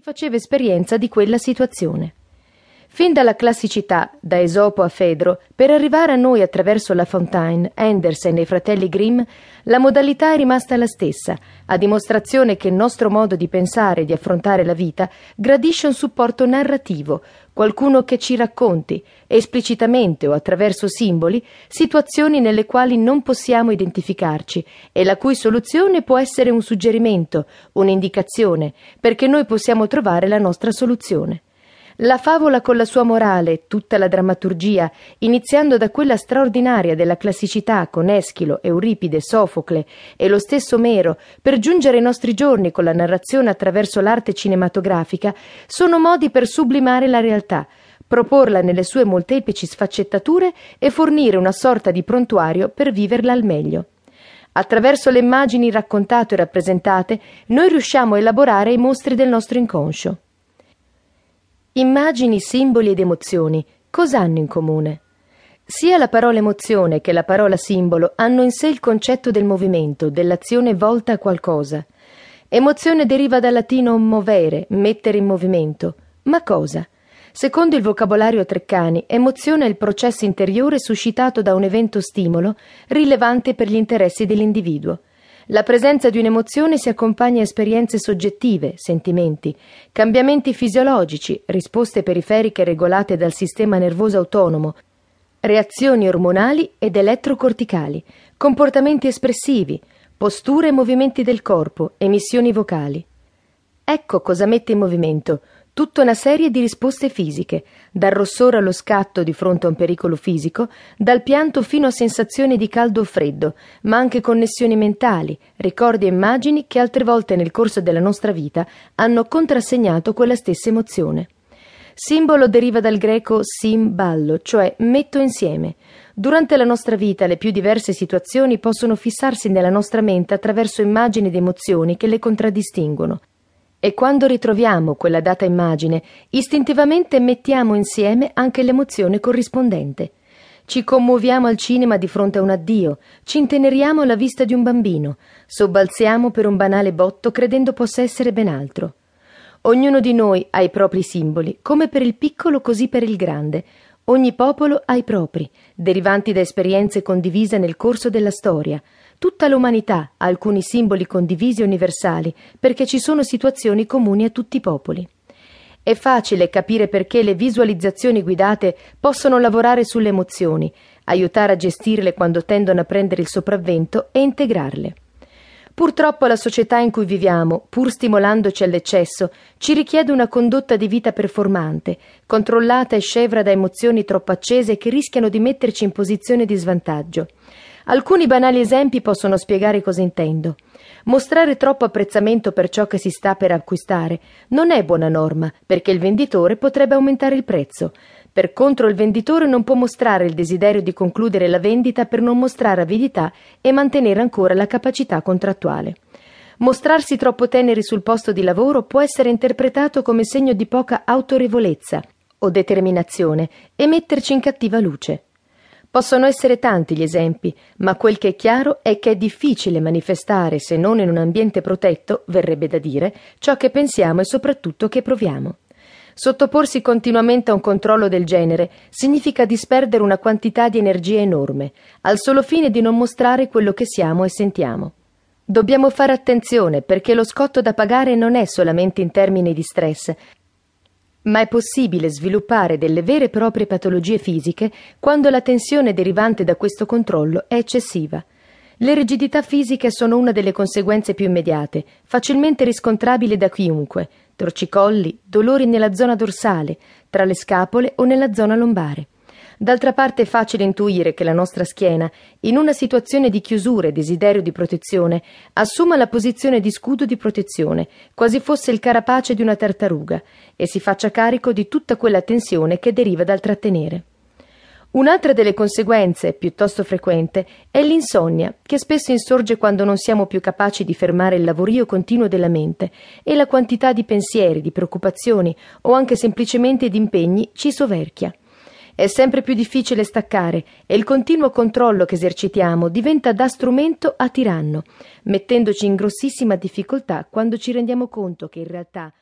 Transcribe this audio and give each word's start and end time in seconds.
faceva 0.00 0.36
esperienza 0.36 0.96
di 0.96 1.08
quella 1.08 1.38
situazione. 1.38 2.14
Fin 2.90 3.12
dalla 3.12 3.36
classicità, 3.36 4.10
da 4.18 4.40
Esopo 4.40 4.82
a 4.82 4.88
Fedro, 4.88 5.40
per 5.54 5.70
arrivare 5.70 6.12
a 6.12 6.16
noi 6.16 6.42
attraverso 6.42 6.94
La 6.94 7.04
Fontaine, 7.04 7.70
Andersen 7.74 8.38
e 8.38 8.40
i 8.40 8.46
fratelli 8.46 8.88
Grimm, 8.88 9.20
la 9.64 9.78
modalità 9.78 10.32
è 10.32 10.36
rimasta 10.36 10.76
la 10.76 10.86
stessa, 10.86 11.36
a 11.66 11.76
dimostrazione 11.76 12.56
che 12.56 12.66
il 12.68 12.74
nostro 12.74 13.08
modo 13.08 13.36
di 13.36 13.46
pensare 13.46 14.00
e 14.00 14.04
di 14.04 14.12
affrontare 14.12 14.64
la 14.64 14.72
vita 14.72 15.08
gradisce 15.36 15.86
un 15.86 15.92
supporto 15.92 16.44
narrativo, 16.44 17.22
qualcuno 17.52 18.02
che 18.02 18.18
ci 18.18 18.34
racconti, 18.34 19.04
esplicitamente 19.28 20.26
o 20.26 20.32
attraverso 20.32 20.88
simboli, 20.88 21.44
situazioni 21.68 22.40
nelle 22.40 22.66
quali 22.66 22.96
non 22.96 23.22
possiamo 23.22 23.70
identificarci 23.70 24.64
e 24.90 25.04
la 25.04 25.16
cui 25.18 25.36
soluzione 25.36 26.02
può 26.02 26.18
essere 26.18 26.50
un 26.50 26.62
suggerimento, 26.62 27.46
un'indicazione, 27.72 28.72
perché 28.98 29.28
noi 29.28 29.44
possiamo 29.44 29.86
trovare 29.86 30.26
la 30.26 30.38
nostra 30.38 30.72
soluzione. 30.72 31.42
La 32.02 32.16
favola 32.16 32.60
con 32.60 32.76
la 32.76 32.84
sua 32.84 33.02
morale, 33.02 33.64
tutta 33.66 33.98
la 33.98 34.06
drammaturgia, 34.06 34.88
iniziando 35.18 35.76
da 35.76 35.90
quella 35.90 36.16
straordinaria 36.16 36.94
della 36.94 37.16
classicità 37.16 37.88
con 37.88 38.08
Eschilo, 38.08 38.62
Euripide, 38.62 39.20
Sofocle 39.20 39.84
e 40.16 40.28
lo 40.28 40.38
stesso 40.38 40.76
Omero, 40.76 41.18
per 41.42 41.58
giungere 41.58 41.96
ai 41.96 42.02
nostri 42.04 42.34
giorni 42.34 42.70
con 42.70 42.84
la 42.84 42.92
narrazione 42.92 43.50
attraverso 43.50 44.00
l'arte 44.00 44.32
cinematografica, 44.32 45.34
sono 45.66 45.98
modi 45.98 46.30
per 46.30 46.46
sublimare 46.46 47.08
la 47.08 47.18
realtà, 47.18 47.66
proporla 48.06 48.60
nelle 48.60 48.84
sue 48.84 49.02
molteplici 49.02 49.66
sfaccettature 49.66 50.52
e 50.78 50.90
fornire 50.90 51.36
una 51.36 51.50
sorta 51.50 51.90
di 51.90 52.04
prontuario 52.04 52.68
per 52.68 52.92
viverla 52.92 53.32
al 53.32 53.42
meglio. 53.42 53.86
Attraverso 54.52 55.10
le 55.10 55.18
immagini 55.18 55.68
raccontate 55.72 56.34
e 56.34 56.36
rappresentate, 56.36 57.20
noi 57.46 57.68
riusciamo 57.68 58.14
a 58.14 58.18
elaborare 58.18 58.72
i 58.72 58.78
mostri 58.78 59.16
del 59.16 59.28
nostro 59.28 59.58
inconscio. 59.58 60.18
Immagini, 61.78 62.40
simboli 62.40 62.90
ed 62.90 62.98
emozioni 62.98 63.64
cosa 63.88 64.18
hanno 64.18 64.38
in 64.38 64.48
comune? 64.48 65.00
Sia 65.64 65.96
la 65.96 66.08
parola 66.08 66.38
emozione 66.38 67.00
che 67.00 67.12
la 67.12 67.22
parola 67.22 67.56
simbolo 67.56 68.14
hanno 68.16 68.42
in 68.42 68.50
sé 68.50 68.66
il 68.66 68.80
concetto 68.80 69.30
del 69.30 69.44
movimento, 69.44 70.10
dell'azione 70.10 70.74
volta 70.74 71.12
a 71.12 71.18
qualcosa. 71.18 71.86
Emozione 72.48 73.06
deriva 73.06 73.38
dal 73.38 73.52
latino 73.52 73.96
movere, 73.96 74.66
mettere 74.70 75.18
in 75.18 75.26
movimento. 75.26 75.94
Ma 76.22 76.42
cosa? 76.42 76.84
Secondo 77.30 77.76
il 77.76 77.82
vocabolario 77.82 78.44
Treccani, 78.44 79.04
emozione 79.06 79.64
è 79.64 79.68
il 79.68 79.76
processo 79.76 80.24
interiore 80.24 80.80
suscitato 80.80 81.42
da 81.42 81.54
un 81.54 81.62
evento 81.62 82.00
stimolo 82.00 82.56
rilevante 82.88 83.54
per 83.54 83.68
gli 83.68 83.76
interessi 83.76 84.26
dell'individuo. 84.26 84.98
La 85.50 85.62
presenza 85.62 86.10
di 86.10 86.18
un'emozione 86.18 86.76
si 86.76 86.90
accompagna 86.90 87.40
a 87.40 87.44
esperienze 87.44 87.98
soggettive, 87.98 88.74
sentimenti, 88.76 89.56
cambiamenti 89.92 90.52
fisiologici, 90.52 91.40
risposte 91.46 92.02
periferiche 92.02 92.64
regolate 92.64 93.16
dal 93.16 93.32
sistema 93.32 93.78
nervoso 93.78 94.18
autonomo, 94.18 94.74
reazioni 95.40 96.06
ormonali 96.06 96.72
ed 96.76 96.96
elettrocorticali, 96.96 98.04
comportamenti 98.36 99.06
espressivi, 99.06 99.80
posture 100.18 100.68
e 100.68 100.72
movimenti 100.72 101.22
del 101.22 101.40
corpo, 101.40 101.92
emissioni 101.96 102.52
vocali. 102.52 103.02
Ecco 103.84 104.20
cosa 104.20 104.44
mette 104.44 104.72
in 104.72 104.78
movimento 104.78 105.40
tutta 105.78 106.02
una 106.02 106.14
serie 106.14 106.50
di 106.50 106.58
risposte 106.58 107.08
fisiche, 107.08 107.62
dal 107.92 108.10
rossore 108.10 108.56
allo 108.56 108.72
scatto 108.72 109.22
di 109.22 109.32
fronte 109.32 109.66
a 109.66 109.68
un 109.68 109.76
pericolo 109.76 110.16
fisico, 110.16 110.66
dal 110.96 111.22
pianto 111.22 111.62
fino 111.62 111.86
a 111.86 111.92
sensazioni 111.92 112.56
di 112.56 112.66
caldo 112.68 113.02
o 113.02 113.04
freddo, 113.04 113.54
ma 113.82 113.96
anche 113.96 114.20
connessioni 114.20 114.74
mentali, 114.74 115.38
ricordi 115.58 116.06
e 116.06 116.08
immagini 116.08 116.66
che 116.66 116.80
altre 116.80 117.04
volte 117.04 117.36
nel 117.36 117.52
corso 117.52 117.80
della 117.80 118.00
nostra 118.00 118.32
vita 118.32 118.66
hanno 118.96 119.26
contrassegnato 119.26 120.14
quella 120.14 120.34
stessa 120.34 120.68
emozione. 120.68 121.28
Simbolo 121.94 122.48
deriva 122.48 122.80
dal 122.80 122.98
greco 122.98 123.44
sim 123.44 123.94
ballo, 123.94 124.40
cioè 124.40 124.74
metto 124.78 125.20
insieme. 125.20 125.76
Durante 126.12 126.56
la 126.56 126.64
nostra 126.64 126.96
vita 126.96 127.28
le 127.28 127.36
più 127.36 127.52
diverse 127.52 127.92
situazioni 127.92 128.58
possono 128.58 128.96
fissarsi 128.96 129.48
nella 129.48 129.70
nostra 129.70 130.00
mente 130.00 130.34
attraverso 130.34 130.82
immagini 130.82 131.28
ed 131.28 131.36
emozioni 131.36 131.96
che 131.96 132.08
le 132.08 132.18
contraddistinguono. 132.18 133.20
E 133.80 133.94
quando 133.94 134.26
ritroviamo 134.26 134.96
quella 134.96 135.20
data 135.20 135.44
immagine, 135.44 136.02
istintivamente 136.30 137.20
mettiamo 137.20 137.76
insieme 137.76 138.32
anche 138.34 138.64
l'emozione 138.64 139.20
corrispondente. 139.20 140.10
Ci 140.64 140.82
commuoviamo 140.82 141.46
al 141.46 141.56
cinema 141.56 141.96
di 141.96 142.08
fronte 142.08 142.38
a 142.38 142.42
un 142.42 142.50
addio, 142.50 142.98
ci 143.22 143.38
inteneriamo 143.38 144.02
alla 144.02 144.16
vista 144.16 144.44
di 144.44 144.52
un 144.52 144.64
bambino, 144.64 145.16
sobbalziamo 145.46 146.32
per 146.32 146.46
un 146.46 146.56
banale 146.56 146.92
botto 146.92 147.30
credendo 147.30 147.72
possa 147.72 148.02
essere 148.02 148.32
ben 148.32 148.48
altro. 148.48 148.94
Ognuno 149.62 150.00
di 150.00 150.12
noi 150.12 150.44
ha 150.50 150.60
i 150.60 150.70
propri 150.70 151.02
simboli, 151.02 151.60
come 151.62 151.86
per 151.86 152.02
il 152.02 152.16
piccolo 152.16 152.60
così 152.60 152.88
per 152.88 153.04
il 153.04 153.14
grande. 153.14 153.64
Ogni 154.04 154.32
popolo 154.32 154.82
ha 154.84 154.96
i 154.96 155.04
propri, 155.04 155.48
derivanti 155.74 156.32
da 156.32 156.40
esperienze 156.40 157.02
condivise 157.02 157.58
nel 157.58 157.76
corso 157.76 158.10
della 158.10 158.30
storia, 158.30 158.82
Tutta 159.18 159.48
l'umanità 159.48 160.12
ha 160.16 160.26
alcuni 160.26 160.62
simboli 160.62 161.04
condivisi 161.04 161.60
e 161.60 161.64
universali, 161.64 162.32
perché 162.58 162.86
ci 162.86 163.00
sono 163.00 163.24
situazioni 163.24 163.84
comuni 163.84 164.24
a 164.24 164.30
tutti 164.30 164.58
i 164.58 164.60
popoli. 164.60 165.06
È 165.82 165.94
facile 165.94 166.48
capire 166.48 166.86
perché 166.86 167.24
le 167.24 167.34
visualizzazioni 167.34 168.22
guidate 168.22 168.76
possono 169.00 169.38
lavorare 169.38 169.84
sulle 169.84 170.10
emozioni, 170.10 170.72
aiutare 171.04 171.52
a 171.52 171.56
gestirle 171.56 172.14
quando 172.14 172.44
tendono 172.44 172.80
a 172.80 172.84
prendere 172.84 173.22
il 173.22 173.28
sopravvento 173.28 174.10
e 174.12 174.20
integrarle. 174.20 174.94
Purtroppo 175.74 176.26
la 176.26 176.36
società 176.36 176.78
in 176.78 176.90
cui 176.90 177.04
viviamo, 177.04 177.64
pur 177.68 177.90
stimolandoci 177.90 178.62
all'eccesso, 178.62 179.32
ci 179.58 179.74
richiede 179.74 180.12
una 180.12 180.28
condotta 180.28 180.76
di 180.76 180.86
vita 180.86 181.12
performante, 181.12 181.96
controllata 182.26 182.94
e 182.94 183.00
scevra 183.00 183.42
da 183.42 183.50
emozioni 183.50 184.04
troppo 184.04 184.30
accese 184.30 184.76
che 184.76 184.90
rischiano 184.90 185.28
di 185.28 185.40
metterci 185.40 185.84
in 185.84 185.92
posizione 185.92 186.44
di 186.44 186.54
svantaggio. 186.54 187.26
Alcuni 187.90 188.26
banali 188.26 188.60
esempi 188.60 189.00
possono 189.00 189.38
spiegare 189.38 189.80
cosa 189.80 190.02
intendo. 190.02 190.56
Mostrare 191.04 191.56
troppo 191.56 191.86
apprezzamento 191.86 192.52
per 192.52 192.68
ciò 192.68 192.86
che 192.86 192.98
si 192.98 193.08
sta 193.08 193.34
per 193.34 193.50
acquistare 193.50 194.20
non 194.48 194.70
è 194.70 194.84
buona 194.84 195.08
norma, 195.08 195.50
perché 195.64 195.90
il 195.90 195.98
venditore 195.98 196.56
potrebbe 196.56 196.96
aumentare 196.96 197.34
il 197.34 197.44
prezzo. 197.44 197.92
Per 198.30 198.52
contro 198.52 198.88
il 198.88 198.94
venditore 198.94 199.46
non 199.46 199.64
può 199.64 199.74
mostrare 199.74 200.26
il 200.26 200.34
desiderio 200.34 200.82
di 200.82 200.92
concludere 200.92 201.48
la 201.48 201.58
vendita 201.58 202.04
per 202.04 202.20
non 202.20 202.38
mostrare 202.38 202.82
avidità 202.82 203.32
e 203.62 203.72
mantenere 203.72 204.20
ancora 204.20 204.52
la 204.52 204.66
capacità 204.66 205.22
contrattuale. 205.22 205.94
Mostrarsi 206.58 207.16
troppo 207.16 207.48
teneri 207.48 207.82
sul 207.82 208.02
posto 208.02 208.32
di 208.32 208.42
lavoro 208.42 208.82
può 208.82 209.00
essere 209.00 209.30
interpretato 209.30 210.02
come 210.02 210.24
segno 210.24 210.52
di 210.52 210.66
poca 210.66 211.04
autorevolezza 211.06 212.02
o 212.40 212.50
determinazione 212.50 213.48
e 213.74 213.86
metterci 213.86 214.34
in 214.34 214.40
cattiva 214.40 214.78
luce. 214.78 215.22
Possono 215.90 216.26
essere 216.26 216.58
tanti 216.58 216.94
gli 216.94 217.02
esempi, 217.02 217.54
ma 217.78 217.96
quel 217.96 218.18
che 218.18 218.28
è 218.28 218.36
chiaro 218.36 218.80
è 218.82 218.98
che 218.98 219.12
è 219.12 219.16
difficile 219.16 219.80
manifestare, 219.80 220.58
se 220.58 220.76
non 220.76 221.00
in 221.00 221.08
un 221.08 221.16
ambiente 221.16 221.62
protetto, 221.62 222.24
verrebbe 222.26 222.66
da 222.68 222.78
dire, 222.78 223.14
ciò 223.38 223.56
che 223.56 223.70
pensiamo 223.70 224.20
e 224.20 224.24
soprattutto 224.26 224.88
che 224.88 225.00
proviamo. 225.00 225.56
Sottoporsi 226.12 226.82
continuamente 226.82 227.50
a 227.50 227.54
un 227.54 227.60
controllo 227.60 228.08
del 228.08 228.26
genere 228.26 228.70
significa 228.90 229.44
disperdere 229.44 230.02
una 230.02 230.18
quantità 230.18 230.68
di 230.68 230.76
energia 230.76 231.20
enorme, 231.20 231.72
al 232.02 232.18
solo 232.18 232.42
fine 232.42 232.70
di 232.70 232.80
non 232.80 232.96
mostrare 232.98 233.48
quello 233.48 233.72
che 233.72 233.86
siamo 233.86 234.24
e 234.24 234.28
sentiamo. 234.28 234.92
Dobbiamo 235.42 235.88
fare 235.88 236.12
attenzione 236.12 236.82
perché 236.82 237.14
lo 237.14 237.24
scotto 237.24 237.62
da 237.62 237.72
pagare 237.72 238.14
non 238.14 238.34
è 238.34 238.44
solamente 238.44 239.00
in 239.00 239.10
termini 239.10 239.54
di 239.54 239.62
stress, 239.62 240.12
ma 241.22 241.40
è 241.40 241.48
possibile 241.48 242.10
sviluppare 242.10 242.78
delle 242.78 243.02
vere 243.02 243.26
e 243.26 243.28
proprie 243.28 243.66
patologie 243.66 244.18
fisiche 244.18 244.70
quando 244.98 245.30
la 245.30 245.40
tensione 245.40 245.92
derivante 245.92 246.44
da 246.44 246.56
questo 246.56 246.86
controllo 246.86 247.44
è 247.48 247.54
eccessiva. 247.54 248.24
Le 248.80 248.94
rigidità 248.94 249.42
fisiche 249.42 249.90
sono 249.90 250.16
una 250.16 250.30
delle 250.30 250.52
conseguenze 250.52 251.14
più 251.14 251.26
immediate, 251.26 251.84
facilmente 252.04 252.62
riscontrabili 252.64 253.36
da 253.36 253.48
chiunque, 253.48 254.08
torcicolli, 254.36 255.18
dolori 255.24 255.66
nella 255.66 255.92
zona 255.92 256.14
dorsale, 256.14 256.78
tra 257.10 257.24
le 257.24 257.34
scapole 257.34 257.94
o 257.96 258.04
nella 258.04 258.32
zona 258.32 258.54
lombare. 258.54 259.08
D'altra 259.60 259.92
parte 259.92 260.22
è 260.22 260.24
facile 260.24 260.62
intuire 260.62 261.14
che 261.14 261.24
la 261.24 261.32
nostra 261.32 261.64
schiena, 261.64 262.08
in 262.40 262.56
una 262.56 262.72
situazione 262.72 263.28
di 263.28 263.40
chiusura 263.40 263.88
e 263.88 263.92
desiderio 263.92 264.40
di 264.40 264.52
protezione, 264.52 265.20
assuma 265.54 265.96
la 265.96 266.06
posizione 266.06 266.60
di 266.60 266.70
scudo 266.70 267.04
di 267.04 267.16
protezione, 267.16 267.88
quasi 268.14 268.38
fosse 268.38 268.70
il 268.70 268.78
carapace 268.78 269.34
di 269.34 269.42
una 269.42 269.56
tartaruga, 269.56 270.22
e 270.54 270.68
si 270.68 270.78
faccia 270.78 271.10
carico 271.10 271.52
di 271.52 271.66
tutta 271.66 271.96
quella 271.96 272.22
tensione 272.22 272.78
che 272.78 272.92
deriva 272.92 273.24
dal 273.24 273.40
trattenere. 273.40 274.04
Un'altra 274.90 275.32
delle 275.32 275.54
conseguenze, 275.54 276.34
piuttosto 276.34 276.84
frequente, 276.84 277.44
è 277.72 277.82
l'insonnia, 277.82 278.54
che 278.62 278.78
spesso 278.78 279.10
insorge 279.10 279.56
quando 279.56 279.84
non 279.84 279.96
siamo 279.96 280.26
più 280.26 280.40
capaci 280.40 280.84
di 280.84 280.94
fermare 280.94 281.34
il 281.34 281.42
lavorio 281.42 281.84
continuo 281.84 282.28
della 282.28 282.48
mente 282.48 282.92
e 283.24 283.34
la 283.34 283.48
quantità 283.48 283.92
di 283.92 284.04
pensieri, 284.04 284.60
di 284.60 284.70
preoccupazioni 284.70 285.54
o 285.82 285.94
anche 285.94 286.14
semplicemente 286.14 286.88
di 286.88 286.96
impegni 286.96 287.50
ci 287.54 287.72
soverchia. 287.72 288.32
È 288.98 289.06
sempre 289.06 289.42
più 289.42 289.54
difficile 289.54 290.02
staccare 290.02 290.64
e 290.84 290.96
il 290.96 291.04
continuo 291.04 291.50
controllo 291.50 292.04
che 292.04 292.16
esercitiamo 292.16 292.88
diventa 292.88 293.32
da 293.32 293.46
strumento 293.46 294.12
a 294.16 294.28
tiranno, 294.28 294.82
mettendoci 295.26 295.86
in 295.86 295.94
grossissima 295.94 296.56
difficoltà 296.56 297.24
quando 297.30 297.56
ci 297.58 297.70
rendiamo 297.70 298.08
conto 298.08 298.48
che 298.48 298.58
in 298.58 298.66
realtà 298.66 299.12